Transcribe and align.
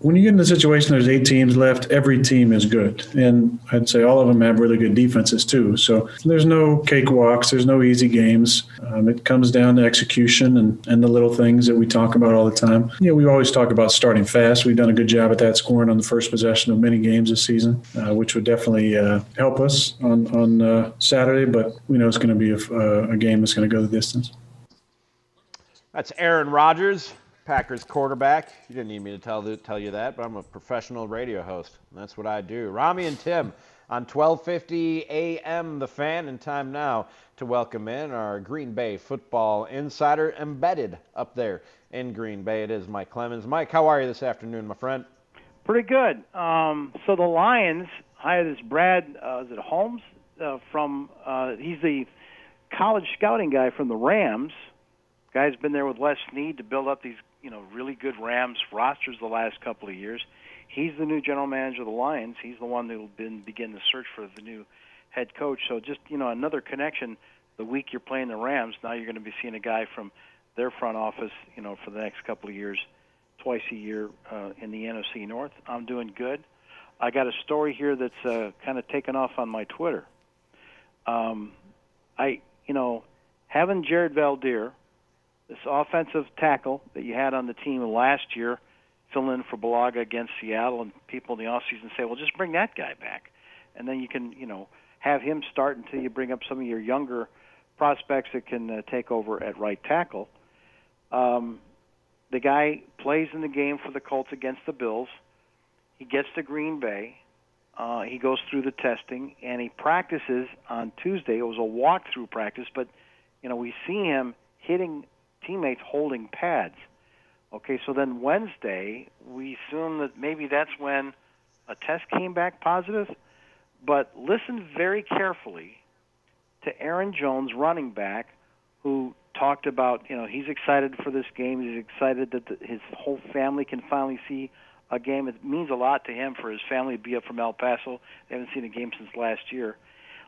when 0.00 0.16
you 0.16 0.22
get 0.22 0.32
in 0.32 0.40
a 0.40 0.46
situation 0.46 0.92
there's 0.92 1.08
eight 1.08 1.26
teams 1.26 1.56
left, 1.56 1.90
every 1.90 2.22
team 2.22 2.52
is 2.52 2.64
good. 2.64 3.06
And 3.14 3.58
I'd 3.70 3.88
say 3.88 4.02
all 4.02 4.18
of 4.18 4.28
them 4.28 4.40
have 4.40 4.58
really 4.58 4.78
good 4.78 4.94
defenses 4.94 5.44
too. 5.44 5.76
So 5.76 6.08
there's 6.24 6.46
no 6.46 6.78
cakewalks, 6.78 7.50
there's 7.50 7.66
no 7.66 7.82
easy 7.82 8.08
games. 8.08 8.62
Um, 8.86 9.08
it 9.08 9.24
comes 9.24 9.50
down 9.50 9.76
to 9.76 9.84
execution 9.84 10.56
and, 10.56 10.86
and 10.86 11.02
the 11.02 11.08
little 11.08 11.34
things 11.34 11.66
that 11.66 11.76
we 11.76 11.86
talk 11.86 12.14
about 12.14 12.34
all 12.34 12.48
the 12.48 12.56
time. 12.56 12.90
You 13.00 13.08
know, 13.08 13.14
we 13.14 13.26
always 13.26 13.50
talk 13.50 13.70
about 13.70 13.92
starting 13.92 14.24
fast. 14.24 14.64
We've 14.64 14.76
done 14.76 14.88
a 14.88 14.94
good 14.94 15.08
job 15.08 15.32
at 15.32 15.38
that 15.38 15.58
scoring 15.58 15.90
on 15.90 15.98
the 15.98 16.02
first 16.02 16.30
possession 16.30 16.72
of 16.72 16.78
many 16.78 16.98
games 16.98 17.28
this 17.28 17.44
season, 17.44 17.82
uh, 17.98 18.14
which 18.14 18.34
would 18.34 18.44
definitely 18.44 18.96
uh, 18.96 19.20
help 19.36 19.60
us 19.60 19.94
on, 20.02 20.26
on 20.34 20.62
uh, 20.62 20.92
Saturday. 20.98 21.50
But 21.50 21.74
we 21.88 21.98
know 21.98 22.08
it's 22.08 22.18
going 22.18 22.30
to 22.30 22.34
be 22.34 22.52
a, 22.52 23.10
a 23.10 23.16
game 23.18 23.40
that's 23.40 23.52
going 23.52 23.68
to 23.68 23.74
go 23.74 23.82
the 23.82 23.88
distance. 23.88 24.32
That's 25.92 26.12
Aaron 26.16 26.48
Rodgers. 26.48 27.12
Packers 27.50 27.82
quarterback. 27.82 28.52
You 28.68 28.76
didn't 28.76 28.86
need 28.86 29.02
me 29.02 29.10
to 29.10 29.18
tell 29.18 29.42
tell 29.56 29.76
you 29.76 29.90
that, 29.90 30.16
but 30.16 30.24
I'm 30.24 30.36
a 30.36 30.42
professional 30.44 31.08
radio 31.08 31.42
host. 31.42 31.78
that's 31.90 32.16
what 32.16 32.24
I 32.24 32.42
do. 32.42 32.68
Rami 32.68 33.06
and 33.06 33.18
Tim 33.18 33.52
on 33.88 34.06
12:50 34.06 35.06
a.m. 35.10 35.80
The 35.80 35.88
Fan, 35.88 36.28
and 36.28 36.40
time 36.40 36.70
now 36.70 37.08
to 37.38 37.44
welcome 37.44 37.88
in 37.88 38.12
our 38.12 38.38
Green 38.38 38.72
Bay 38.72 38.96
football 38.96 39.64
insider, 39.64 40.32
embedded 40.38 40.96
up 41.16 41.34
there 41.34 41.62
in 41.90 42.12
Green 42.12 42.44
Bay. 42.44 42.62
It 42.62 42.70
is 42.70 42.86
Mike 42.86 43.10
Clemens. 43.10 43.48
Mike, 43.48 43.72
how 43.72 43.88
are 43.88 44.00
you 44.00 44.06
this 44.06 44.22
afternoon, 44.22 44.68
my 44.68 44.76
friend? 44.76 45.04
Pretty 45.64 45.88
good. 45.88 46.22
Um, 46.38 46.94
so 47.04 47.16
the 47.16 47.24
Lions 47.24 47.88
hired 48.14 48.46
this 48.46 48.64
Brad, 48.64 49.16
uh, 49.20 49.42
is 49.44 49.50
it 49.50 49.58
Holmes 49.58 50.02
uh, 50.40 50.58
from? 50.70 51.10
Uh, 51.26 51.56
he's 51.56 51.82
the 51.82 52.06
college 52.78 53.06
scouting 53.18 53.50
guy 53.50 53.70
from 53.70 53.88
the 53.88 53.96
Rams. 53.96 54.52
Guy's 55.34 55.56
been 55.56 55.72
there 55.72 55.86
with 55.86 55.98
Les 55.98 56.16
Snead 56.30 56.58
to 56.58 56.64
build 56.64 56.86
up 56.86 57.02
these 57.02 57.16
you 57.42 57.50
know 57.50 57.62
really 57.72 57.94
good 57.94 58.14
Rams 58.20 58.58
rosters 58.72 59.16
the 59.20 59.26
last 59.26 59.60
couple 59.60 59.88
of 59.88 59.94
years. 59.94 60.22
He's 60.68 60.92
the 60.98 61.04
new 61.04 61.20
general 61.20 61.46
manager 61.46 61.82
of 61.82 61.86
the 61.86 61.92
Lions. 61.92 62.36
He's 62.42 62.58
the 62.58 62.66
one 62.66 62.88
that'll 62.88 63.08
been 63.08 63.40
begin 63.40 63.72
the 63.72 63.80
search 63.90 64.06
for 64.14 64.28
the 64.36 64.42
new 64.42 64.64
head 65.10 65.34
coach. 65.34 65.60
So 65.68 65.80
just 65.80 66.00
you 66.08 66.18
know 66.18 66.28
another 66.28 66.60
connection. 66.60 67.16
The 67.56 67.64
week 67.64 67.86
you're 67.92 68.00
playing 68.00 68.28
the 68.28 68.36
Rams, 68.36 68.74
now 68.82 68.92
you're 68.92 69.04
going 69.04 69.16
to 69.16 69.20
be 69.20 69.34
seeing 69.42 69.54
a 69.54 69.60
guy 69.60 69.86
from 69.94 70.12
their 70.56 70.70
front 70.70 70.96
office, 70.96 71.32
you 71.56 71.62
know, 71.62 71.76
for 71.84 71.90
the 71.90 72.00
next 72.00 72.24
couple 72.24 72.48
of 72.48 72.54
years, 72.54 72.78
twice 73.38 73.62
a 73.70 73.74
year 73.74 74.08
uh, 74.30 74.50
in 74.60 74.70
the 74.70 74.84
NFC 74.84 75.28
North. 75.28 75.52
I'm 75.66 75.84
doing 75.84 76.12
good. 76.16 76.42
I 77.00 77.10
got 77.10 77.26
a 77.26 77.32
story 77.44 77.74
here 77.74 77.96
that's 77.96 78.24
uh, 78.24 78.52
kind 78.64 78.78
of 78.78 78.86
taken 78.88 79.16
off 79.16 79.32
on 79.38 79.48
my 79.48 79.64
Twitter. 79.64 80.04
Um, 81.06 81.52
I, 82.18 82.40
you 82.66 82.74
know, 82.74 83.04
having 83.46 83.84
Jared 83.84 84.14
Veldheer, 84.14 84.72
this 85.50 85.58
offensive 85.66 86.26
tackle 86.38 86.80
that 86.94 87.02
you 87.02 87.12
had 87.12 87.34
on 87.34 87.48
the 87.48 87.54
team 87.54 87.82
last 87.82 88.36
year, 88.36 88.58
fill 89.12 89.30
in 89.30 89.42
for 89.50 89.56
Bulaga 89.56 90.00
against 90.00 90.30
Seattle, 90.40 90.80
and 90.80 90.92
people 91.08 91.36
in 91.36 91.44
the 91.44 91.50
offseason 91.50 91.90
say, 91.96 92.04
well, 92.04 92.14
just 92.14 92.36
bring 92.36 92.52
that 92.52 92.76
guy 92.76 92.94
back. 92.98 93.32
And 93.74 93.86
then 93.86 93.98
you 93.98 94.06
can, 94.06 94.32
you 94.32 94.46
know, 94.46 94.68
have 95.00 95.22
him 95.22 95.42
start 95.50 95.76
until 95.76 96.00
you 96.00 96.08
bring 96.08 96.30
up 96.30 96.40
some 96.48 96.60
of 96.60 96.66
your 96.66 96.78
younger 96.78 97.28
prospects 97.76 98.30
that 98.32 98.46
can 98.46 98.70
uh, 98.70 98.82
take 98.90 99.10
over 99.10 99.42
at 99.42 99.58
right 99.58 99.82
tackle. 99.82 100.28
Um, 101.10 101.58
the 102.30 102.38
guy 102.38 102.82
plays 102.98 103.28
in 103.32 103.40
the 103.40 103.48
game 103.48 103.78
for 103.84 103.90
the 103.90 104.00
Colts 104.00 104.28
against 104.32 104.60
the 104.66 104.72
Bills. 104.72 105.08
He 105.98 106.04
gets 106.04 106.28
to 106.36 106.44
Green 106.44 106.78
Bay. 106.78 107.16
Uh, 107.76 108.02
he 108.02 108.18
goes 108.18 108.38
through 108.48 108.62
the 108.62 108.70
testing 108.70 109.34
and 109.42 109.60
he 109.60 109.68
practices 109.70 110.46
on 110.68 110.92
Tuesday. 111.02 111.38
It 111.38 111.42
was 111.42 111.56
a 111.56 111.60
walkthrough 111.60 112.30
practice, 112.30 112.66
but 112.72 112.86
you 113.42 113.48
know 113.48 113.56
we 113.56 113.74
see 113.86 114.04
him 114.04 114.34
hitting 114.58 115.06
teammates 115.46 115.80
holding 115.84 116.28
pads. 116.28 116.74
Okay, 117.52 117.80
so 117.84 117.92
then 117.92 118.20
Wednesday, 118.20 119.08
we 119.26 119.56
assume 119.68 119.98
that 119.98 120.18
maybe 120.18 120.46
that's 120.46 120.70
when 120.78 121.12
a 121.68 121.74
test 121.74 122.04
came 122.10 122.32
back 122.32 122.60
positive. 122.60 123.08
But 123.84 124.12
listen 124.16 124.68
very 124.76 125.02
carefully 125.02 125.78
to 126.64 126.80
Aaron 126.80 127.14
Jones, 127.18 127.52
running 127.54 127.90
back, 127.90 128.28
who 128.82 129.14
talked 129.38 129.66
about, 129.66 130.02
you 130.08 130.16
know, 130.16 130.26
he's 130.26 130.48
excited 130.48 130.94
for 131.02 131.10
this 131.10 131.24
game. 131.36 131.62
He's 131.62 131.84
excited 131.84 132.30
that 132.32 132.46
the, 132.46 132.64
his 132.64 132.80
whole 132.92 133.20
family 133.32 133.64
can 133.64 133.82
finally 133.88 134.20
see 134.28 134.50
a 134.90 134.98
game. 134.98 135.28
It 135.28 135.44
means 135.44 135.70
a 135.70 135.74
lot 135.74 136.04
to 136.06 136.12
him 136.12 136.34
for 136.40 136.50
his 136.50 136.60
family 136.68 136.96
to 136.96 137.02
be 137.02 137.16
up 137.16 137.24
from 137.24 137.38
El 137.38 137.52
Paso. 137.52 138.00
They 138.28 138.36
haven't 138.36 138.50
seen 138.54 138.64
a 138.64 138.68
game 138.68 138.90
since 138.96 139.10
last 139.16 139.52
year. 139.52 139.76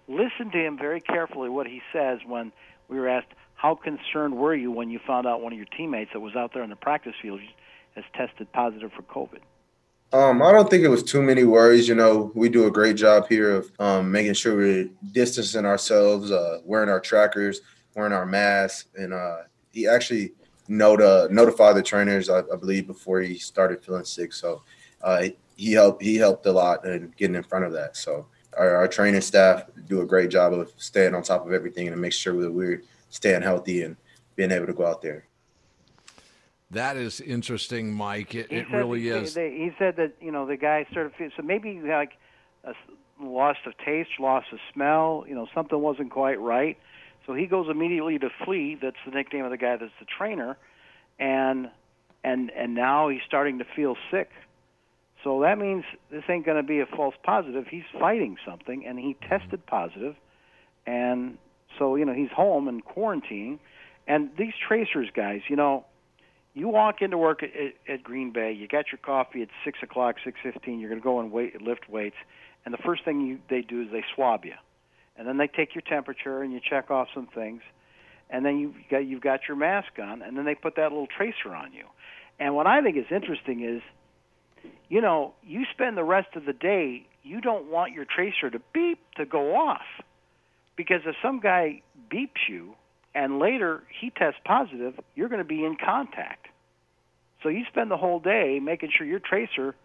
Listen 0.08 0.50
to 0.52 0.58
him 0.58 0.78
very 0.78 1.00
carefully 1.00 1.48
what 1.48 1.66
he 1.66 1.82
says 1.92 2.20
when 2.26 2.52
we 2.88 2.98
were 2.98 3.08
asked, 3.08 3.28
how 3.62 3.76
concerned 3.76 4.36
were 4.36 4.56
you 4.56 4.72
when 4.72 4.90
you 4.90 4.98
found 5.06 5.24
out 5.24 5.40
one 5.40 5.52
of 5.52 5.56
your 5.56 5.68
teammates 5.76 6.10
that 6.12 6.18
was 6.18 6.34
out 6.34 6.52
there 6.52 6.64
in 6.64 6.70
the 6.70 6.76
practice 6.76 7.14
field 7.22 7.38
has 7.94 8.04
tested 8.12 8.52
positive 8.52 8.90
for 8.92 9.02
COVID? 9.02 9.38
Um, 10.12 10.42
I 10.42 10.50
don't 10.50 10.68
think 10.68 10.82
it 10.82 10.88
was 10.88 11.04
too 11.04 11.22
many 11.22 11.44
worries. 11.44 11.86
You 11.86 11.94
know, 11.94 12.32
we 12.34 12.48
do 12.48 12.66
a 12.66 12.70
great 12.72 12.96
job 12.96 13.28
here 13.28 13.52
of 13.52 13.72
um, 13.78 14.10
making 14.10 14.34
sure 14.34 14.56
we're 14.56 14.90
distancing 15.12 15.64
ourselves, 15.64 16.32
uh, 16.32 16.58
wearing 16.64 16.88
our 16.88 16.98
trackers, 16.98 17.60
wearing 17.94 18.12
our 18.12 18.26
masks, 18.26 18.88
and 18.96 19.14
uh, 19.14 19.42
he 19.70 19.86
actually 19.86 20.32
noti- 20.66 21.32
notified 21.32 21.76
the 21.76 21.82
trainers, 21.82 22.28
I, 22.28 22.40
I, 22.40 22.56
believe, 22.56 22.88
before 22.88 23.20
he 23.20 23.38
started 23.38 23.82
feeling 23.84 24.04
sick. 24.04 24.32
So 24.32 24.62
uh, 25.02 25.28
he 25.56 25.72
helped. 25.72 26.02
He 26.02 26.16
helped 26.16 26.46
a 26.46 26.52
lot 26.52 26.84
in 26.84 27.14
getting 27.16 27.36
in 27.36 27.44
front 27.44 27.64
of 27.64 27.72
that. 27.74 27.96
So 27.96 28.26
our, 28.58 28.74
our 28.74 28.88
training 28.88 29.20
staff 29.20 29.66
do 29.86 30.00
a 30.00 30.06
great 30.06 30.30
job 30.30 30.52
of 30.52 30.72
staying 30.78 31.14
on 31.14 31.22
top 31.22 31.46
of 31.46 31.52
everything 31.52 31.86
and 31.86 32.00
make 32.00 32.12
sure 32.12 32.38
that 32.42 32.52
we're 32.52 32.82
staying 33.12 33.42
healthy 33.42 33.82
and 33.82 33.96
being 34.34 34.50
able 34.50 34.66
to 34.66 34.72
go 34.72 34.86
out 34.86 35.02
there. 35.02 35.26
That 36.70 36.96
is 36.96 37.20
interesting, 37.20 37.92
Mike. 37.92 38.34
It, 38.34 38.50
it 38.50 38.70
really 38.70 39.08
is. 39.08 39.34
They, 39.34 39.50
he 39.50 39.70
said 39.78 39.96
that 39.96 40.14
you 40.20 40.32
know 40.32 40.46
the 40.46 40.56
guy 40.56 40.86
sort 40.92 41.06
of 41.06 41.12
so 41.36 41.42
maybe 41.42 41.80
like 41.80 42.12
a 42.64 42.72
loss 43.20 43.58
of 43.66 43.74
taste, 43.84 44.10
loss 44.18 44.44
of 44.52 44.58
smell. 44.72 45.24
You 45.28 45.34
know 45.34 45.46
something 45.54 45.78
wasn't 45.78 46.10
quite 46.10 46.40
right. 46.40 46.78
So 47.26 47.34
he 47.34 47.46
goes 47.46 47.68
immediately 47.70 48.18
to 48.18 48.30
Flea. 48.44 48.78
That's 48.80 48.96
the 49.04 49.12
nickname 49.12 49.44
of 49.44 49.50
the 49.50 49.58
guy 49.58 49.76
that's 49.76 49.92
the 50.00 50.06
trainer, 50.06 50.56
and 51.18 51.70
and 52.24 52.50
and 52.50 52.74
now 52.74 53.10
he's 53.10 53.20
starting 53.26 53.58
to 53.58 53.66
feel 53.76 53.96
sick. 54.10 54.30
So 55.22 55.42
that 55.42 55.58
means 55.58 55.84
this 56.10 56.24
ain't 56.28 56.46
going 56.46 56.56
to 56.56 56.66
be 56.66 56.80
a 56.80 56.86
false 56.86 57.14
positive. 57.22 57.66
He's 57.68 57.84
fighting 58.00 58.38
something, 58.46 58.86
and 58.86 58.98
he 58.98 59.14
tested 59.28 59.64
positive, 59.66 60.16
and 60.86 61.36
so, 61.78 61.96
you 61.96 62.04
know, 62.04 62.12
he's 62.12 62.30
home 62.30 62.68
and 62.68 62.84
quarantining. 62.84 63.58
And 64.06 64.30
these 64.36 64.52
tracers 64.66 65.08
guys, 65.14 65.40
you 65.48 65.56
know, 65.56 65.84
you 66.54 66.68
walk 66.68 67.00
into 67.00 67.16
work 67.16 67.42
at, 67.42 67.50
at 67.92 68.02
Green 68.02 68.32
Bay, 68.32 68.52
you 68.52 68.68
got 68.68 68.86
your 68.92 68.98
coffee 68.98 69.42
at 69.42 69.48
six 69.64 69.78
o'clock, 69.82 70.16
six 70.24 70.38
fifteen. 70.42 70.80
You're 70.80 70.90
going 70.90 71.00
to 71.00 71.04
go 71.04 71.20
and 71.20 71.32
wait, 71.32 71.62
lift 71.62 71.88
weights, 71.88 72.16
and 72.64 72.74
the 72.74 72.78
first 72.78 73.04
thing 73.04 73.22
you, 73.22 73.38
they 73.48 73.62
do 73.62 73.82
is 73.82 73.88
they 73.90 74.04
swab 74.14 74.44
you, 74.44 74.54
and 75.16 75.26
then 75.26 75.38
they 75.38 75.46
take 75.46 75.74
your 75.74 75.82
temperature 75.82 76.42
and 76.42 76.52
you 76.52 76.60
check 76.60 76.90
off 76.90 77.08
some 77.14 77.26
things, 77.26 77.62
and 78.28 78.44
then 78.44 78.58
you've 78.58 78.74
got 78.90 78.98
you've 78.98 79.22
got 79.22 79.40
your 79.48 79.56
mask 79.56 79.92
on, 79.98 80.20
and 80.20 80.36
then 80.36 80.44
they 80.44 80.54
put 80.54 80.76
that 80.76 80.90
little 80.92 81.06
tracer 81.06 81.54
on 81.54 81.72
you. 81.72 81.84
And 82.38 82.54
what 82.54 82.66
I 82.66 82.82
think 82.82 82.96
is 82.98 83.06
interesting 83.10 83.64
is, 83.64 83.82
you 84.88 85.00
know, 85.00 85.34
you 85.42 85.64
spend 85.72 85.96
the 85.96 86.04
rest 86.04 86.34
of 86.34 86.44
the 86.44 86.52
day 86.52 87.06
you 87.22 87.40
don't 87.40 87.70
want 87.70 87.92
your 87.92 88.04
tracer 88.04 88.50
to 88.50 88.60
beep 88.74 88.98
to 89.16 89.24
go 89.24 89.54
off. 89.54 89.86
Because 90.82 91.02
if 91.06 91.14
some 91.22 91.38
guy 91.38 91.80
beeps 92.10 92.48
you 92.48 92.74
and 93.14 93.38
later 93.38 93.84
he 94.00 94.10
tests 94.10 94.40
positive, 94.44 94.98
you're 95.14 95.28
going 95.28 95.38
to 95.38 95.44
be 95.44 95.64
in 95.64 95.76
contact. 95.76 96.48
So 97.40 97.48
you 97.48 97.64
spend 97.70 97.88
the 97.88 97.96
whole 97.96 98.18
day 98.18 98.58
making 98.60 98.90
sure 98.96 99.06
your 99.06 99.20
tracer 99.20 99.76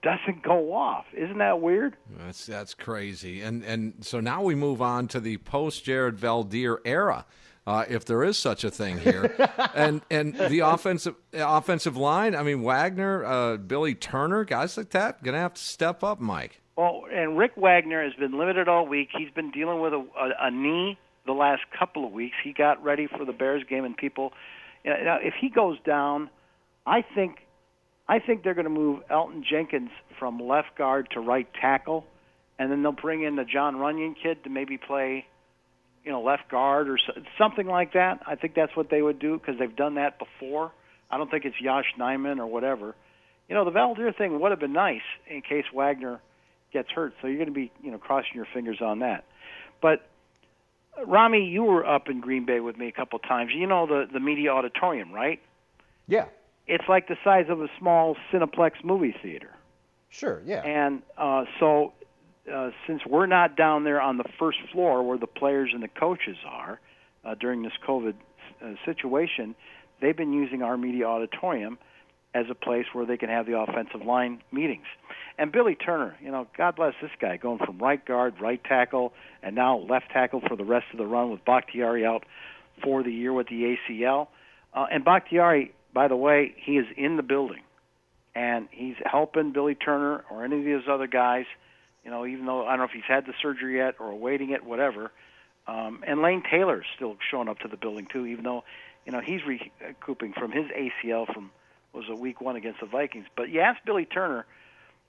doesn't 0.00 0.44
go 0.44 0.72
off. 0.72 1.06
Isn't 1.12 1.38
that 1.38 1.60
weird? 1.60 1.96
That's 2.18 2.46
that's 2.46 2.72
crazy. 2.72 3.42
And 3.42 3.64
and 3.64 3.94
so 4.00 4.20
now 4.20 4.42
we 4.42 4.54
move 4.54 4.80
on 4.80 5.08
to 5.08 5.18
the 5.18 5.38
post 5.38 5.84
Jared 5.84 6.16
Veldheer 6.16 6.78
era. 6.84 7.26
Uh, 7.66 7.84
if 7.88 8.04
there 8.04 8.22
is 8.22 8.38
such 8.38 8.62
a 8.62 8.70
thing 8.70 8.98
here, 8.98 9.34
and 9.74 10.02
and 10.08 10.36
the 10.36 10.60
offensive 10.60 11.16
offensive 11.32 11.96
line. 11.96 12.36
I 12.36 12.44
mean 12.44 12.62
Wagner, 12.62 13.24
uh, 13.24 13.56
Billy 13.56 13.96
Turner, 13.96 14.44
guys 14.44 14.76
like 14.76 14.90
that, 14.90 15.24
gonna 15.24 15.38
have 15.38 15.54
to 15.54 15.62
step 15.62 16.04
up, 16.04 16.20
Mike. 16.20 16.60
Well, 16.78 17.06
and 17.12 17.36
Rick 17.36 17.56
Wagner 17.56 18.04
has 18.04 18.12
been 18.14 18.38
limited 18.38 18.68
all 18.68 18.86
week. 18.86 19.08
He's 19.10 19.32
been 19.32 19.50
dealing 19.50 19.80
with 19.80 19.92
a, 19.92 19.96
a, 19.96 20.46
a 20.46 20.50
knee 20.52 20.96
the 21.26 21.32
last 21.32 21.62
couple 21.76 22.06
of 22.06 22.12
weeks. 22.12 22.36
He 22.44 22.52
got 22.52 22.84
ready 22.84 23.08
for 23.08 23.24
the 23.24 23.32
Bears 23.32 23.64
game, 23.68 23.84
and 23.84 23.96
people, 23.96 24.32
you 24.84 24.92
know, 24.92 25.18
if 25.20 25.34
he 25.40 25.48
goes 25.48 25.76
down, 25.84 26.30
I 26.86 27.02
think 27.02 27.38
I 28.08 28.20
think 28.20 28.44
they're 28.44 28.54
going 28.54 28.62
to 28.62 28.70
move 28.70 29.00
Elgton 29.10 29.42
Jenkins 29.42 29.90
from 30.20 30.38
left 30.38 30.78
guard 30.78 31.08
to 31.14 31.20
right 31.20 31.48
tackle, 31.60 32.04
and 32.60 32.70
then 32.70 32.84
they'll 32.84 32.92
bring 32.92 33.24
in 33.24 33.34
the 33.34 33.44
Jon 33.44 33.74
Runyan 33.74 34.14
kid 34.14 34.44
to 34.44 34.48
maybe 34.48 34.78
play, 34.78 35.26
you 36.04 36.12
know, 36.12 36.22
left 36.22 36.48
guard 36.48 36.88
or 36.88 37.00
something 37.36 37.66
like 37.66 37.94
that. 37.94 38.20
I 38.24 38.36
think 38.36 38.54
that's 38.54 38.76
what 38.76 38.88
they 38.88 39.02
would 39.02 39.18
do 39.18 39.36
because 39.36 39.58
they've 39.58 39.74
done 39.74 39.96
that 39.96 40.20
before. 40.20 40.70
I 41.10 41.18
don't 41.18 41.28
think 41.28 41.44
it's 41.44 41.60
Yosh 41.60 41.96
Nijman 41.98 42.38
or 42.38 42.46
whatever. 42.46 42.94
You 43.48 43.56
know, 43.56 43.64
the 43.64 43.72
Veldheer 43.72 44.16
thing 44.16 44.38
would 44.38 44.52
have 44.52 44.60
been 44.60 44.74
nice 44.74 45.02
in 45.28 45.42
case 45.42 45.64
Wagner 45.74 46.20
gets 46.72 46.90
hurt. 46.90 47.14
So 47.20 47.26
you're 47.26 47.36
going 47.36 47.48
to 47.48 47.54
be, 47.54 47.72
you 47.82 47.90
know, 47.90 47.98
crossing 47.98 48.32
your 48.34 48.46
fingers 48.52 48.78
on 48.80 49.00
that. 49.00 49.24
But 49.80 50.08
Rami, 51.06 51.44
you 51.44 51.64
were 51.64 51.86
up 51.86 52.08
in 52.08 52.20
Green 52.20 52.44
Bay 52.44 52.60
with 52.60 52.76
me 52.76 52.88
a 52.88 52.92
couple 52.92 53.18
times. 53.18 53.52
You 53.54 53.66
know 53.66 53.86
the 53.86 54.06
the 54.12 54.20
media 54.20 54.50
auditorium, 54.50 55.12
right? 55.12 55.40
Yeah. 56.06 56.26
It's 56.66 56.84
like 56.88 57.08
the 57.08 57.16
size 57.24 57.46
of 57.48 57.60
a 57.60 57.68
small 57.78 58.16
Cineplex 58.32 58.84
movie 58.84 59.14
theater. 59.22 59.50
Sure. 60.10 60.42
Yeah. 60.44 60.62
And 60.62 61.02
uh, 61.16 61.44
so, 61.60 61.92
uh, 62.52 62.70
since 62.86 63.02
we're 63.06 63.26
not 63.26 63.56
down 63.56 63.84
there 63.84 64.00
on 64.00 64.16
the 64.16 64.24
first 64.38 64.58
floor 64.72 65.02
where 65.02 65.18
the 65.18 65.26
players 65.26 65.70
and 65.72 65.82
the 65.82 65.88
coaches 65.88 66.36
are 66.46 66.80
uh, 67.24 67.34
during 67.34 67.62
this 67.62 67.72
COVID 67.86 68.14
uh, 68.62 68.72
situation, 68.84 69.54
they've 70.00 70.16
been 70.16 70.32
using 70.32 70.62
our 70.62 70.76
media 70.76 71.06
auditorium 71.06 71.78
as 72.34 72.46
a 72.50 72.54
place 72.54 72.86
where 72.92 73.06
they 73.06 73.16
can 73.16 73.28
have 73.28 73.46
the 73.46 73.58
offensive 73.58 74.02
line 74.04 74.42
meetings. 74.52 74.86
And 75.38 75.52
Billy 75.52 75.74
Turner, 75.74 76.16
you 76.22 76.30
know, 76.30 76.46
God 76.56 76.76
bless 76.76 76.94
this 77.00 77.10
guy, 77.20 77.36
going 77.36 77.58
from 77.58 77.78
right 77.78 78.04
guard, 78.04 78.34
right 78.40 78.62
tackle, 78.62 79.12
and 79.42 79.54
now 79.54 79.78
left 79.78 80.10
tackle 80.10 80.42
for 80.46 80.56
the 80.56 80.64
rest 80.64 80.86
of 80.92 80.98
the 80.98 81.06
run 81.06 81.30
with 81.30 81.44
Bakhtiari 81.44 82.04
out 82.04 82.24
for 82.82 83.02
the 83.02 83.12
year 83.12 83.32
with 83.32 83.48
the 83.48 83.76
ACL. 83.90 84.28
Uh, 84.74 84.86
and 84.90 85.04
Bakhtiari, 85.04 85.72
by 85.94 86.08
the 86.08 86.16
way, 86.16 86.54
he 86.58 86.76
is 86.76 86.86
in 86.96 87.16
the 87.16 87.22
building, 87.22 87.62
and 88.34 88.68
he's 88.70 88.96
helping 89.04 89.52
Billy 89.52 89.74
Turner 89.74 90.24
or 90.30 90.44
any 90.44 90.58
of 90.58 90.64
these 90.64 90.88
other 90.90 91.06
guys. 91.06 91.46
You 92.04 92.10
know, 92.10 92.26
even 92.26 92.46
though 92.46 92.66
I 92.66 92.70
don't 92.70 92.78
know 92.78 92.84
if 92.84 92.90
he's 92.90 93.02
had 93.06 93.26
the 93.26 93.34
surgery 93.40 93.76
yet 93.76 93.96
or 93.98 94.10
awaiting 94.10 94.50
it, 94.50 94.64
whatever. 94.64 95.10
Um, 95.66 96.02
and 96.06 96.22
Lane 96.22 96.42
Taylor's 96.50 96.86
still 96.96 97.16
showing 97.30 97.48
up 97.48 97.58
to 97.60 97.68
the 97.68 97.76
building 97.76 98.06
too, 98.10 98.26
even 98.26 98.44
though 98.44 98.64
you 99.04 99.12
know 99.12 99.20
he's 99.20 99.40
recouping 99.44 100.32
from 100.32 100.50
his 100.50 100.66
ACL 100.66 101.32
from 101.32 101.50
was 101.92 102.04
a 102.10 102.14
week 102.14 102.40
one 102.40 102.56
against 102.56 102.80
the 102.80 102.86
Vikings. 102.86 103.26
But 103.36 103.50
you 103.50 103.60
ask 103.60 103.78
Billy 103.84 104.04
Turner 104.04 104.46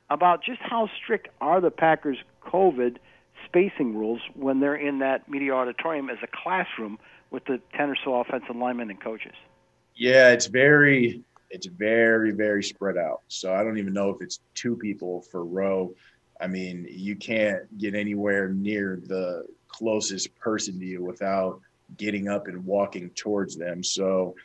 about 0.10 0.44
just 0.44 0.60
how 0.62 0.90
strict 1.04 1.28
are 1.40 1.62
the 1.62 1.72
Packers' 1.72 2.18
COVID 2.46 2.98
spacing 3.46 3.96
rules 3.96 4.22
when 4.34 4.60
they're 4.60 4.76
in 4.76 5.00
that 5.00 5.30
media 5.30 5.54
auditorium 5.54 6.10
as 6.10 6.18
a 6.24 6.28
classroom 6.28 7.00
with 7.32 7.46
the 7.46 7.60
10 7.78 7.90
or 7.90 7.96
so 8.04 8.16
offensive 8.16 8.56
linemen 8.56 8.90
and 8.90 9.02
coaches? 9.02 9.36
Yeah, 9.96 10.32
it's 10.32 10.48
very 10.48 11.24
it's 11.50 11.66
very 11.66 12.32
very 12.32 12.64
spread 12.64 12.98
out. 12.98 13.22
So 13.28 13.54
I 13.54 13.64
don't 13.64 13.78
even 13.78 13.94
know 13.94 14.10
if 14.12 14.22
it's 14.22 14.40
two 14.56 14.76
people 14.78 15.22
for 15.32 15.44
row. 15.44 15.94
I 16.40 16.48
mean, 16.48 16.88
you 16.90 17.16
can't 17.16 17.78
get 17.78 17.96
anywhere 17.96 18.50
near 18.50 19.02
the 19.06 19.46
closest 19.68 20.36
person 20.38 20.80
to 20.80 20.86
you 20.86 21.04
without 21.04 21.60
getting 21.98 22.28
up 22.30 22.48
and 22.48 22.66
walking 22.66 23.10
towards 23.12 23.58
them. 23.58 23.84
So 23.84 24.36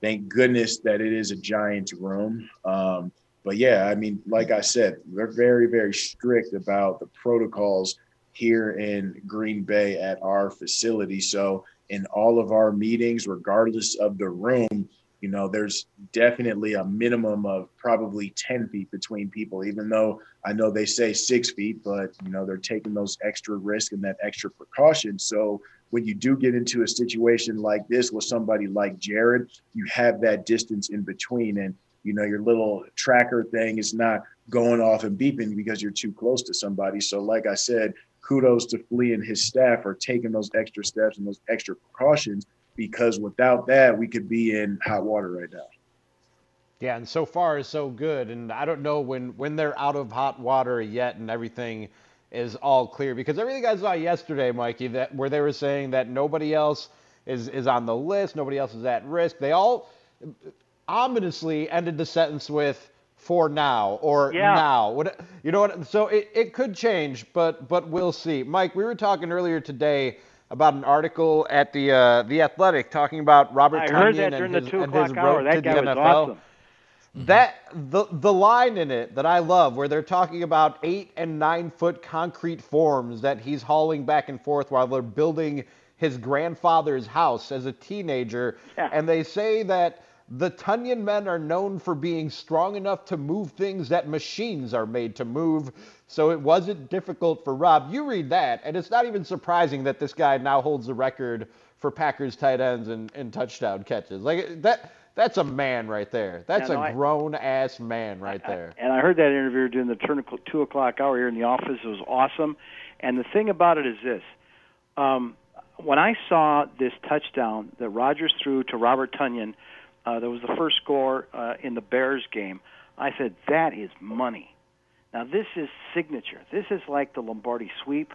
thank 0.00 0.28
goodness 0.28 0.78
that 0.80 1.00
it 1.00 1.12
is 1.12 1.30
a 1.30 1.36
giant 1.36 1.92
room. 1.98 2.48
Um, 2.64 3.12
but 3.44 3.56
yeah, 3.56 3.86
I 3.86 3.94
mean, 3.94 4.20
like 4.26 4.50
I 4.50 4.60
said, 4.60 4.98
they're 5.06 5.32
very, 5.32 5.66
very 5.66 5.94
strict 5.94 6.54
about 6.54 7.00
the 7.00 7.06
protocols 7.06 7.98
here 8.32 8.72
in 8.72 9.20
Green 9.26 9.62
Bay 9.62 9.98
at 9.98 10.22
our 10.22 10.50
facility. 10.50 11.20
So 11.20 11.64
in 11.88 12.06
all 12.06 12.38
of 12.38 12.52
our 12.52 12.72
meetings, 12.72 13.26
regardless 13.26 13.96
of 13.96 14.18
the 14.18 14.28
room, 14.28 14.88
you 15.20 15.28
know, 15.28 15.48
there's 15.48 15.86
definitely 16.12 16.74
a 16.74 16.84
minimum 16.84 17.44
of 17.46 17.74
probably 17.76 18.30
10 18.36 18.68
feet 18.68 18.90
between 18.90 19.28
people, 19.30 19.64
even 19.64 19.88
though 19.88 20.20
I 20.44 20.52
know 20.52 20.70
they 20.70 20.86
say 20.86 21.12
six 21.12 21.50
feet, 21.50 21.82
but, 21.82 22.10
you 22.24 22.30
know, 22.30 22.46
they're 22.46 22.56
taking 22.56 22.94
those 22.94 23.18
extra 23.24 23.56
risk 23.56 23.92
and 23.92 24.02
that 24.04 24.16
extra 24.22 24.50
precaution. 24.50 25.18
So 25.18 25.60
when 25.90 26.04
you 26.04 26.14
do 26.14 26.36
get 26.36 26.54
into 26.54 26.82
a 26.82 26.88
situation 26.88 27.62
like 27.62 27.86
this 27.88 28.12
with 28.12 28.24
somebody 28.24 28.66
like 28.66 28.98
Jared, 28.98 29.50
you 29.74 29.86
have 29.90 30.20
that 30.20 30.46
distance 30.46 30.90
in 30.90 31.02
between. 31.02 31.58
And 31.58 31.74
you 32.04 32.14
know 32.14 32.24
your 32.24 32.40
little 32.40 32.84
tracker 32.94 33.44
thing 33.44 33.78
is 33.78 33.92
not 33.94 34.22
going 34.50 34.80
off 34.80 35.04
and 35.04 35.18
beeping 35.18 35.54
because 35.56 35.82
you're 35.82 35.90
too 35.90 36.12
close 36.12 36.42
to 36.42 36.54
somebody. 36.54 37.00
So 37.00 37.20
like 37.20 37.46
i 37.46 37.54
said 37.54 37.94
kudos 38.22 38.66
to 38.66 38.78
flea 38.88 39.14
and 39.14 39.24
his 39.24 39.44
staff 39.44 39.82
for 39.82 39.94
taking 39.94 40.32
those 40.32 40.50
extra 40.54 40.84
steps 40.84 41.18
and 41.18 41.26
those 41.26 41.40
extra 41.48 41.74
precautions 41.74 42.46
because 42.76 43.18
without 43.18 43.66
that 43.66 43.96
we 43.96 44.06
could 44.06 44.28
be 44.28 44.58
in 44.58 44.78
hot 44.84 45.04
water 45.04 45.32
right 45.32 45.52
now. 45.52 45.66
Yeah 46.80 46.96
and 46.96 47.08
so 47.08 47.26
far 47.26 47.58
is 47.58 47.66
so 47.66 47.88
good. 47.88 48.30
And 48.30 48.52
i 48.52 48.64
don't 48.64 48.82
know 48.82 49.00
when 49.00 49.36
when 49.36 49.56
they're 49.56 49.78
out 49.78 49.96
of 49.96 50.12
hot 50.12 50.38
water 50.40 50.80
yet 50.80 51.16
and 51.16 51.30
everything 51.30 51.88
is 52.30 52.56
all 52.56 52.86
clear 52.86 53.14
because 53.14 53.38
everything 53.38 53.64
i 53.64 53.76
saw 53.76 53.92
yesterday 53.92 54.50
mikey 54.52 54.88
that 54.88 55.14
where 55.14 55.30
they 55.30 55.40
were 55.40 55.52
saying 55.52 55.90
that 55.90 56.08
nobody 56.08 56.54
else 56.54 56.88
is 57.26 57.48
is 57.48 57.66
on 57.66 57.86
the 57.86 57.96
list 57.96 58.36
nobody 58.36 58.58
else 58.58 58.74
is 58.74 58.84
at 58.84 59.04
risk 59.06 59.38
they 59.38 59.52
all 59.52 59.90
ominously 60.88 61.70
ended 61.70 61.96
the 61.98 62.06
sentence 62.06 62.48
with 62.48 62.90
for 63.18 63.48
now 63.48 63.98
or 64.00 64.32
yeah. 64.32 64.54
now. 64.54 64.90
What 64.90 65.20
you 65.42 65.52
know 65.52 65.60
what? 65.60 65.86
So 65.86 66.06
it, 66.06 66.30
it 66.34 66.52
could 66.54 66.74
change, 66.74 67.26
but 67.32 67.68
but 67.68 67.88
we'll 67.88 68.12
see. 68.12 68.42
Mike, 68.42 68.74
we 68.74 68.84
were 68.84 68.94
talking 68.94 69.30
earlier 69.30 69.60
today 69.60 70.18
about 70.50 70.74
an 70.74 70.84
article 70.84 71.46
at 71.50 71.72
the 71.72 71.92
uh, 71.92 72.22
the 72.22 72.40
Athletic 72.42 72.90
talking 72.90 73.20
about 73.20 73.54
Robert 73.54 73.80
I 73.80 73.88
Tonyan 73.88 73.92
heard 73.92 74.16
that 74.16 74.32
and 74.32 74.36
during 74.36 74.52
his, 74.54 74.64
the 74.64 74.70
two 74.70 74.82
and 74.82 74.94
o'clock 74.94 75.16
hour. 75.16 75.42
That 75.42 75.62
guy 75.62 75.74
was 75.74 75.84
NFL. 75.84 75.96
awesome. 75.96 76.38
Mm-hmm. 77.18 77.26
That 77.26 77.54
the 77.90 78.06
the 78.12 78.32
line 78.32 78.78
in 78.78 78.90
it 78.90 79.14
that 79.14 79.26
I 79.26 79.40
love, 79.40 79.76
where 79.76 79.88
they're 79.88 80.02
talking 80.02 80.42
about 80.42 80.78
eight 80.82 81.10
and 81.16 81.38
nine 81.38 81.70
foot 81.70 82.02
concrete 82.02 82.62
forms 82.62 83.20
that 83.22 83.40
he's 83.40 83.62
hauling 83.62 84.04
back 84.04 84.28
and 84.28 84.40
forth 84.42 84.70
while 84.70 84.86
they're 84.86 85.02
building 85.02 85.64
his 85.96 86.16
grandfather's 86.16 87.06
house 87.06 87.50
as 87.50 87.66
a 87.66 87.72
teenager, 87.72 88.58
Yeah. 88.76 88.88
and 88.92 89.08
they 89.08 89.24
say 89.24 89.64
that 89.64 90.04
the 90.30 90.50
Tonyan 90.52 91.00
men 91.02 91.26
are 91.26 91.38
known 91.38 91.78
for 91.78 91.94
being 91.94 92.30
strong 92.30 92.76
enough 92.76 93.04
to 93.06 93.16
move 93.16 93.50
things 93.52 93.88
that 93.88 94.08
machines 94.08 94.74
are 94.74 94.86
made 94.86 95.16
to 95.16 95.24
move. 95.24 95.72
So 96.06 96.30
it 96.30 96.40
wasn't 96.40 96.90
difficult 96.90 97.44
for 97.44 97.54
Rob. 97.54 97.88
You 97.92 98.04
read 98.08 98.30
that, 98.30 98.60
and 98.64 98.76
it's 98.76 98.90
not 98.90 99.06
even 99.06 99.24
surprising 99.24 99.82
that 99.84 99.98
this 99.98 100.12
guy 100.14 100.36
now 100.38 100.60
holds 100.60 100.86
the 100.86 100.94
record 100.94 101.48
for 101.78 101.90
Packers 101.90 102.36
tight 102.36 102.60
ends 102.60 102.88
and, 102.88 103.10
and 103.14 103.32
touchdown 103.32 103.82
catches. 103.84 104.22
Like 104.22 104.62
that 104.62 104.92
that's 105.18 105.36
a 105.36 105.42
man 105.42 105.88
right 105.88 106.08
there. 106.12 106.44
That's 106.46 106.70
a 106.70 106.78
I- 106.78 106.92
grown 106.92 107.34
ass 107.34 107.80
man 107.80 108.20
right 108.20 108.40
there. 108.46 108.72
And 108.78 108.92
I 108.92 109.00
heard 109.00 109.16
that 109.16 109.26
interview 109.26 109.68
during 109.68 109.88
the 109.88 109.96
turn 109.96 110.24
two 110.48 110.62
o'clock 110.62 111.00
hour 111.00 111.16
here 111.16 111.26
in 111.26 111.34
the 111.34 111.42
office. 111.42 111.80
It 111.82 111.88
was 111.88 112.00
awesome. 112.06 112.56
And 113.00 113.18
the 113.18 113.24
thing 113.32 113.48
about 113.50 113.78
it 113.78 113.86
is 113.86 113.96
this: 114.04 114.22
um, 114.96 115.36
when 115.76 115.98
I 115.98 116.14
saw 116.28 116.66
this 116.78 116.92
touchdown 117.08 117.72
that 117.80 117.88
Rodgers 117.88 118.32
threw 118.40 118.62
to 118.64 118.76
Robert 118.76 119.12
Tonyan, 119.12 119.54
uh, 120.06 120.20
that 120.20 120.30
was 120.30 120.40
the 120.40 120.54
first 120.56 120.76
score 120.76 121.26
uh, 121.34 121.54
in 121.64 121.74
the 121.74 121.80
Bears 121.80 122.22
game. 122.32 122.60
I 122.96 123.10
said 123.18 123.34
that 123.48 123.74
is 123.74 123.90
money. 124.00 124.54
Now 125.12 125.24
this 125.24 125.46
is 125.56 125.68
signature. 125.96 126.42
This 126.52 126.66
is 126.70 126.80
like 126.88 127.14
the 127.14 127.22
Lombardi 127.22 127.72
sweep. 127.82 128.12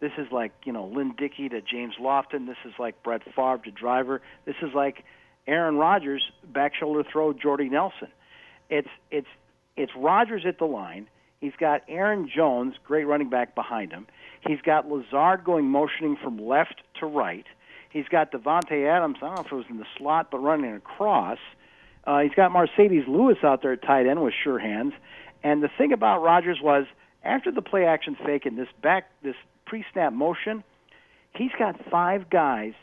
This 0.00 0.12
is 0.16 0.32
like 0.32 0.52
you 0.64 0.72
know 0.72 0.86
Lynn 0.86 1.14
Dickey 1.18 1.50
to 1.50 1.60
James 1.60 1.96
Lofton. 2.00 2.46
This 2.46 2.56
is 2.64 2.72
like 2.78 3.02
Brett 3.02 3.24
Favre 3.34 3.60
to 3.64 3.70
Driver. 3.70 4.22
This 4.46 4.56
is 4.62 4.72
like 4.74 5.04
Aaron 5.46 5.76
Rodgers 5.76 6.22
back 6.44 6.72
shoulder 6.74 7.02
throw 7.10 7.32
Jordy 7.32 7.68
Nelson. 7.68 8.08
It's 8.68 8.88
it's 9.10 9.28
it's 9.76 9.92
Rodgers 9.96 10.44
at 10.46 10.58
the 10.58 10.64
line. 10.64 11.06
He's 11.40 11.52
got 11.58 11.82
Aaron 11.88 12.30
Jones, 12.34 12.74
great 12.84 13.04
running 13.04 13.28
back 13.28 13.54
behind 13.54 13.92
him. 13.92 14.06
He's 14.46 14.60
got 14.60 14.88
Lazard 14.88 15.44
going 15.44 15.66
motioning 15.66 16.16
from 16.16 16.38
left 16.38 16.82
to 17.00 17.06
right. 17.06 17.44
He's 17.90 18.08
got 18.08 18.32
Davante 18.32 18.86
Adams. 18.88 19.18
I 19.22 19.26
don't 19.26 19.36
know 19.36 19.42
if 19.42 19.52
it 19.52 19.54
was 19.54 19.64
in 19.68 19.78
the 19.78 19.86
slot, 19.96 20.30
but 20.30 20.38
running 20.38 20.74
across. 20.74 21.38
Uh, 22.04 22.20
he's 22.20 22.34
got 22.34 22.52
Marcedes 22.52 23.06
Lewis 23.06 23.38
out 23.42 23.62
there 23.62 23.72
at 23.72 23.82
tight 23.82 24.06
end 24.06 24.22
with 24.22 24.34
sure 24.42 24.58
hands. 24.58 24.92
And 25.42 25.62
the 25.62 25.68
thing 25.76 25.92
about 25.92 26.22
Rodgers 26.22 26.58
was, 26.62 26.86
after 27.22 27.50
the 27.50 27.62
play 27.62 27.84
action 27.84 28.16
fake 28.24 28.46
and 28.46 28.56
this 28.56 28.68
back 28.82 29.10
this 29.22 29.34
pre-snap 29.66 30.12
motion, 30.12 30.62
he's 31.34 31.50
got 31.58 31.78
five 31.90 32.30
guys 32.30 32.74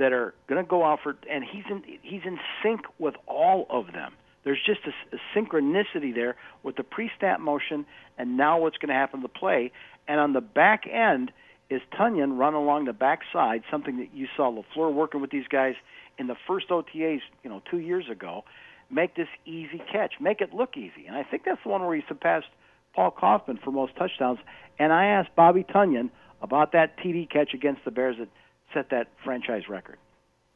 that 0.00 0.14
are 0.14 0.34
going 0.48 0.62
to 0.62 0.68
go 0.68 0.84
out 0.84 1.00
for, 1.02 1.14
and 1.30 1.44
he's 1.44 1.64
in 1.70 1.82
he's 2.02 2.22
in 2.24 2.38
sync 2.62 2.80
with 2.98 3.14
all 3.28 3.66
of 3.70 3.92
them. 3.92 4.12
There's 4.42 4.58
just 4.64 4.80
a, 4.86 5.14
a 5.14 5.38
synchronicity 5.38 6.14
there 6.14 6.36
with 6.62 6.76
the 6.76 6.82
pre-snap 6.82 7.38
motion, 7.38 7.84
and 8.18 8.38
now 8.38 8.58
what's 8.58 8.78
going 8.78 8.88
to 8.88 8.94
happen 8.94 9.20
to 9.20 9.28
the 9.28 9.38
play. 9.38 9.70
And 10.08 10.18
on 10.18 10.32
the 10.32 10.40
back 10.40 10.86
end 10.90 11.30
is 11.68 11.82
Tonyan 11.92 12.38
run 12.38 12.54
along 12.54 12.86
the 12.86 12.94
backside, 12.94 13.62
something 13.70 13.98
that 13.98 14.08
you 14.14 14.26
saw 14.36 14.50
LaFleur 14.50 14.92
working 14.92 15.20
with 15.20 15.30
these 15.30 15.46
guys 15.46 15.74
in 16.18 16.26
the 16.26 16.36
first 16.46 16.70
OTAs, 16.70 17.20
you 17.44 17.50
know, 17.50 17.62
two 17.70 17.78
years 17.78 18.06
ago. 18.10 18.44
Make 18.90 19.14
this 19.14 19.28
easy 19.44 19.80
catch, 19.92 20.14
make 20.20 20.40
it 20.40 20.52
look 20.52 20.76
easy, 20.76 21.06
and 21.06 21.14
I 21.14 21.22
think 21.22 21.44
that's 21.44 21.62
the 21.62 21.68
one 21.68 21.82
where 21.82 21.94
he 21.94 22.02
surpassed 22.08 22.48
Paul 22.92 23.12
Coffman 23.12 23.62
for 23.62 23.70
most 23.70 23.94
touchdowns. 23.96 24.40
And 24.80 24.92
I 24.92 25.04
asked 25.06 25.36
Bobby 25.36 25.62
Tonyan 25.62 26.10
about 26.42 26.72
that 26.72 26.98
TD 26.98 27.30
catch 27.30 27.54
against 27.54 27.84
the 27.84 27.92
Bears 27.92 28.16
that 28.18 28.28
set 28.74 28.90
that 28.90 29.08
franchise 29.24 29.68
record. 29.68 29.98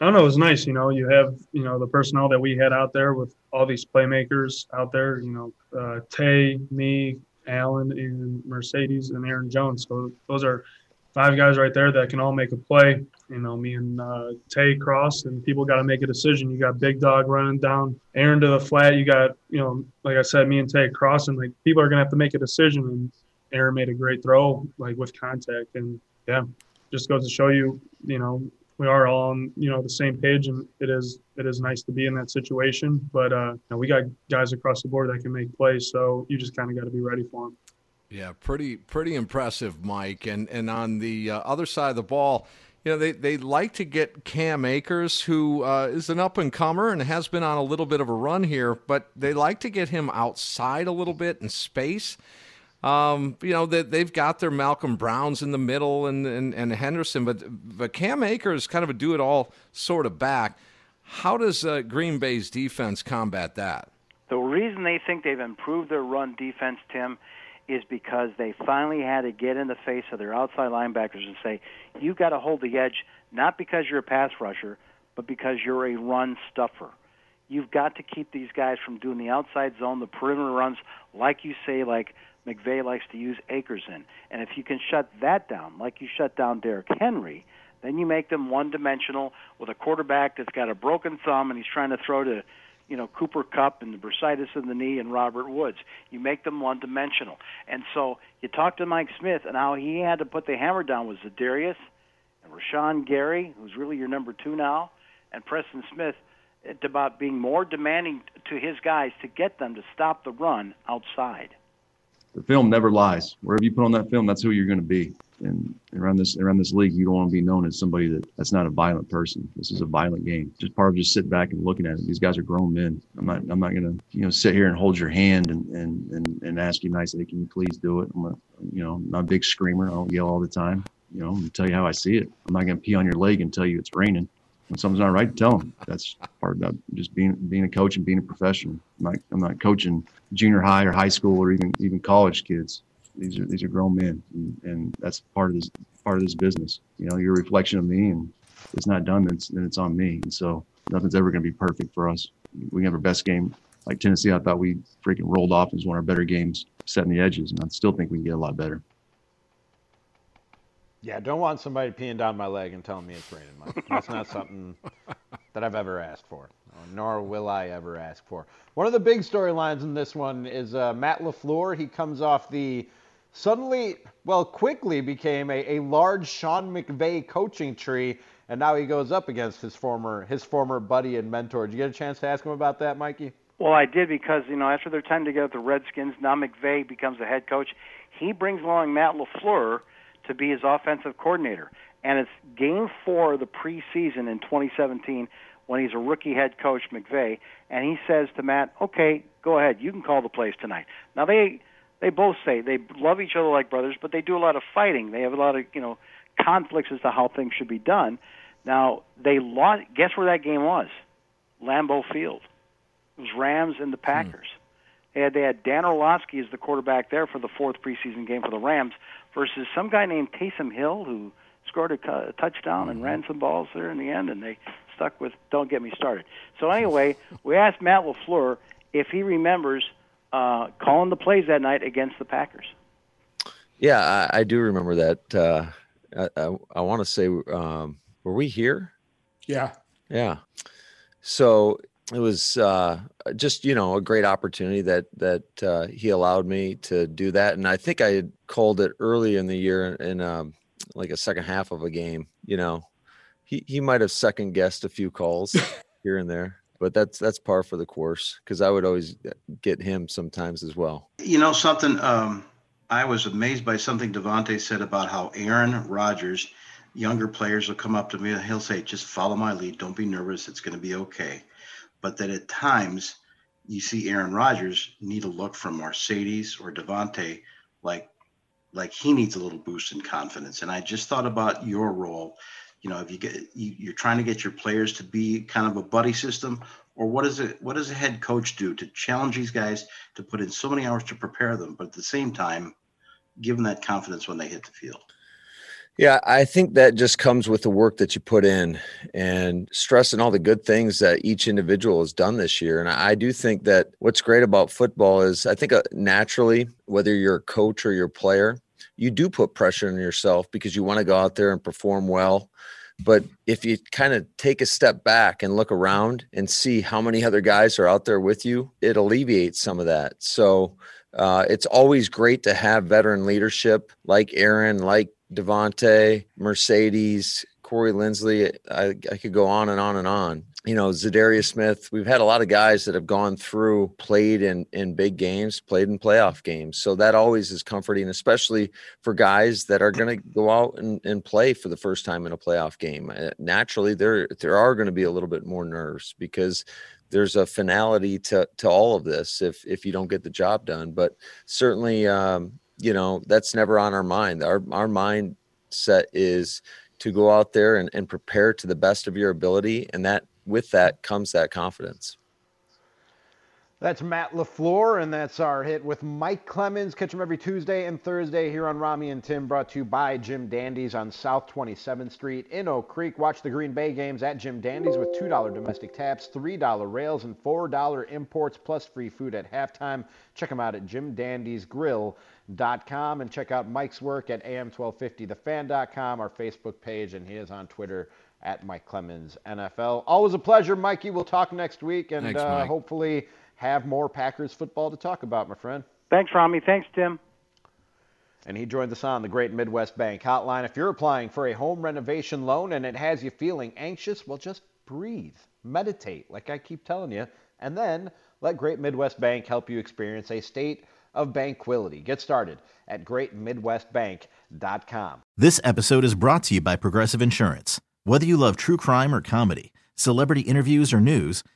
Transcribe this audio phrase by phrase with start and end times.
[0.01, 0.21] I don't know.
[0.21, 0.67] It was nice.
[0.67, 3.65] You know, you have you know the personnel that we had out there with all
[3.65, 5.21] these playmakers out there.
[5.21, 7.17] You know, uh, Tay, me,
[7.47, 9.87] Allen, and Marcedes, and Aaron Jones.
[9.89, 10.65] So those are
[11.15, 13.05] five guys right there that can all make a play.
[13.31, 16.51] You know, me and uh, Tay cross, and people got to make a decision.
[16.51, 18.97] You got Big Dog running down Aaron to the flat.
[18.97, 21.89] You got, you know, like I said, me and Tay cross, and Like people are
[21.89, 23.13] gonna have to make a decision, and
[23.53, 26.43] Aaron made a great throw, like with contact, and yeah,
[26.95, 28.41] just goes to show you, you know,
[28.79, 31.83] we are all on you know the same page, and it is it is nice
[31.83, 33.09] to be in that situation.
[33.13, 36.27] But uh, you know, we got guys across the board that can make plays, so
[36.29, 37.57] you just kind of got to be ready for them.
[38.11, 40.27] Yeah, pretty pretty impressive, Mike.
[40.27, 42.49] And and on the uh, other side of the ball,
[42.85, 46.53] you know, they, they like to get Cam Akers, who uh, is an up and
[46.53, 49.61] comer and has been on a little bit of a run here, but they like
[49.61, 52.17] to get him outside a little bit in space.
[52.85, 56.71] Um, you know, they, they've got their Malcolm Browns in the middle and, and, and
[56.71, 57.43] Henderson, but,
[57.79, 60.59] but Cam Akers is kind of a do it all sort of back.
[61.03, 63.89] How does uh, Green Bay's defense combat that?
[64.29, 67.17] The reason they think they've improved their run defense, Tim,
[67.69, 71.37] is because they finally had to get in the face of their outside linebackers and
[71.43, 71.63] say,
[71.99, 74.77] you've got to hold the edge, not because you're a pass rusher,
[75.17, 76.91] but because you're a run stuffer.
[77.49, 80.77] You've got to keep these guys from doing the outside zone, the perimeter runs,
[81.15, 82.15] like you say, like
[82.47, 84.05] McVay likes to use Akers in.
[84.31, 87.47] And if you can shut that down, like you shut down Derrick Henry,
[87.83, 91.59] then you make them one dimensional with a quarterback that's got a broken thumb and
[91.59, 92.43] he's trying to throw to,
[92.89, 95.79] you know, Cooper Kupp and the bursitis in the knee and Robert Woods.
[96.11, 97.37] You make them one dimensional.
[97.69, 100.83] And so you talk to Mike Smith and how he had to put the hammer
[100.83, 101.77] down with Za'Darius
[102.43, 104.91] and Rashan Gary, who's really your number two now,
[105.33, 106.15] and Preston Smith
[106.67, 110.75] it's about being more demanding to his guys to get them to stop the run
[110.89, 111.51] outside
[112.35, 113.37] the film never lies.
[113.41, 115.13] Wherever you put on that film, that's who you're going to be.
[115.41, 118.25] And around this around this league, you don't want to be known as somebody that
[118.37, 119.49] that's not a violent person.
[119.57, 120.53] This is a violent game.
[120.59, 122.07] Just part of just sitting back and looking at it.
[122.07, 123.03] These guys are grown men.
[123.19, 125.67] I'm not I'm not going to you know sit here and hold your hand and
[125.71, 128.11] and and, and ask you nicely, can you please do it?
[128.15, 128.35] I'm a
[128.73, 129.89] you know not a big screamer.
[129.89, 130.85] I don't yell all the time.
[131.13, 132.29] You know, I'm tell you how I see it.
[132.47, 134.29] I'm not to pee on your leg and tell you it's raining
[134.69, 135.73] when something's not right, tell them.
[135.87, 138.79] That's part of just being being a coach and being a professional.
[138.99, 142.83] I'm not, I'm not coaching junior high or high school or even even college kids.
[143.17, 145.71] These are these are grown men, and, and that's part of this
[146.03, 146.81] part of this business.
[146.99, 148.33] You know, you're a reflection of me, and
[148.75, 150.21] it's not done, then it's, then it's on me.
[150.23, 152.29] And so nothing's ever going to be perfect for us.
[152.71, 153.55] We have our best game
[153.87, 154.33] like Tennessee.
[154.33, 157.53] I thought we freaking rolled off as one of our better games, setting the edges,
[157.53, 158.83] and I still think we can get a lot better.
[161.05, 163.85] Yeah, don't want somebody peeing down my leg and telling me it's raining.
[163.91, 164.75] That's not something
[165.53, 166.49] that I've ever asked for,
[166.95, 168.47] nor will I ever ask for.
[168.73, 171.77] One of the big storylines in this one is uh, Matt LaFleur.
[171.77, 172.89] He comes off the
[173.33, 178.19] suddenly, well, quickly became a, a large Sean McVay coaching tree,
[178.49, 181.67] and now he goes up against his former his former buddy and mentor.
[181.67, 183.33] Did you get a chance to ask him about that, Mikey?
[183.59, 186.89] Well, I did because you know after their time together at the Redskins, now McVay
[186.89, 187.69] becomes the head coach.
[188.19, 189.81] He brings along Matt LaFleur
[190.27, 191.71] to be his offensive coordinator.
[192.03, 195.29] And it's game four of the preseason in 2017
[195.67, 197.39] when he's a rookie head coach, McVay,
[197.71, 200.85] and he says to Matt, "Okay, go ahead, you can call the plays tonight."
[201.17, 201.61] Now they
[202.01, 204.63] they both say they love each other like brothers, but they do a lot of
[204.75, 205.11] fighting.
[205.11, 205.99] They have a lot of you know
[206.39, 208.19] conflicts as to how things should be done.
[208.67, 209.85] Now they lost.
[209.97, 210.89] Guess where that game was?
[211.63, 212.43] Lambeau Field.
[213.17, 214.49] It was Rams and the Packers.
[214.53, 214.61] Hmm.
[215.15, 218.43] They had they had Dan Orlovsky as the quarterback there for the fourth preseason game
[218.43, 218.93] for the Rams
[219.35, 221.33] versus some guy named Taysom Hill who
[221.67, 224.59] scored a, a touchdown and ran some balls there in the end, and they
[224.95, 226.25] stuck with "Don't get me started."
[226.61, 228.59] So anyway, we asked Matt LaFleur
[228.93, 229.85] if he remembers
[230.33, 232.67] uh, calling the plays that night against the Packers.
[233.79, 235.35] Yeah, I, I do remember that.
[235.35, 235.67] Uh,
[236.17, 238.93] I, I, I want to say, um, were we here?
[239.47, 239.73] Yeah.
[240.09, 240.39] Yeah.
[241.21, 241.79] So
[242.13, 243.01] it was uh,
[243.37, 247.55] just you know a great opportunity that that uh, he allowed me to do that,
[247.55, 250.55] and I think I had called it early in the year in um,
[250.95, 252.27] like a second half of a game.
[252.45, 252.83] You know,
[253.43, 255.57] he he might have second guessed a few calls
[256.03, 259.17] here and there, but that's that's par for the course because I would always
[259.63, 261.11] get him sometimes as well.
[261.19, 261.99] You know something.
[262.01, 262.45] Um,
[262.91, 266.53] I was amazed by something Davante said about how Aaron Rodgers,
[266.95, 269.79] younger players will come up to me and he'll say, just follow my lead.
[269.79, 270.49] Don't be nervous.
[270.49, 271.43] It's going to be okay.
[272.01, 273.17] But that at times
[273.67, 277.43] you see Aaron Rodgers need a look from Marcedes or Davante
[277.83, 278.09] like
[278.73, 280.63] like he needs a little boost in confidence.
[280.63, 282.37] And I just thought about your role.
[282.83, 285.67] You know, if you get you, you're trying to get your players to be kind
[285.67, 286.63] of a buddy system,
[286.97, 287.63] or what is it?
[287.63, 289.87] What does a head coach do to challenge these guys
[290.17, 292.75] to put in so many hours to prepare them, but at the same time,
[293.41, 295.01] give them that confidence when they hit the field?
[295.97, 298.81] Yeah, I think that just comes with the work that you put in
[299.15, 302.81] and stressing all the good things that each individual has done this year.
[302.81, 307.15] And I do think that what's great about football is I think uh, naturally, whether
[307.15, 308.59] you're a coach or you're a player,
[308.97, 312.09] you do put pressure on yourself because you want to go out there and perform
[312.09, 312.51] well.
[313.05, 317.01] But if you kind of take a step back and look around and see how
[317.01, 320.15] many other guys are out there with you, it alleviates some of that.
[320.19, 320.77] So
[321.17, 328.55] uh, it's always great to have veteran leadership like Aaron, like Davante, Marcedes, Corey Linsley.
[328.71, 330.45] I, I could go on and on and on.
[330.67, 331.91] You know, Za'Darius Smith.
[331.93, 335.61] We've had a lot of guys that have gone through, played in in big games,
[335.61, 336.79] played in playoff games.
[336.79, 338.71] So that always is comforting, especially
[339.03, 342.25] for guys that are going to go out and, and play for the first time
[342.25, 343.11] in a playoff game.
[343.11, 346.65] Uh, naturally, there there are going to be a little bit more nerves because
[347.11, 350.65] there's a finality to to all of this if if you don't get the job
[350.65, 350.93] done.
[350.93, 354.43] But certainly, um, you know that's never on our mind.
[354.43, 356.63] Our our mindset is
[357.01, 360.25] to go out there and, and prepare to the best of your ability and that
[360.47, 362.17] with that comes that confidence
[363.81, 366.95] that's Matt LaFleur, and that's our hit with Mike Clemens.
[366.95, 370.17] Catch him every Tuesday and Thursday here on Rami and Tim, brought to you by
[370.17, 373.19] Jim Dandy's on South 27th Street in Oak Creek.
[373.19, 377.35] Watch the Green Bay games at Jim Dandy's with $2 domestic taps, $3 rails, and
[377.43, 380.05] $4 imports, plus free food at halftime.
[380.35, 387.15] Check him out at jimdandysgrill.com and check out Mike's work at am1250thefan.com, our Facebook page,
[387.15, 388.11] and he is on Twitter
[388.43, 390.05] at Mike Clemens NFL.
[390.07, 391.11] Always a pleasure, Mikey.
[391.11, 395.49] We'll talk next week, and Thanks, uh, hopefully– have more Packers football to talk about,
[395.49, 395.85] my friend.
[396.11, 396.61] Thanks, Rami.
[396.65, 397.19] Thanks, Tim.
[398.47, 400.65] And he joins us on the Great Midwest Bank Hotline.
[400.65, 404.37] If you're applying for a home renovation loan and it has you feeling anxious, well,
[404.37, 407.27] just breathe, meditate, like I keep telling you,
[407.61, 408.11] and then
[408.43, 412.01] let Great Midwest Bank help you experience a state of banquility.
[412.01, 415.23] Get started at greatmidwestbank.com.
[415.37, 417.81] This episode is brought to you by Progressive Insurance.
[418.05, 421.43] Whether you love true crime or comedy, celebrity interviews or news,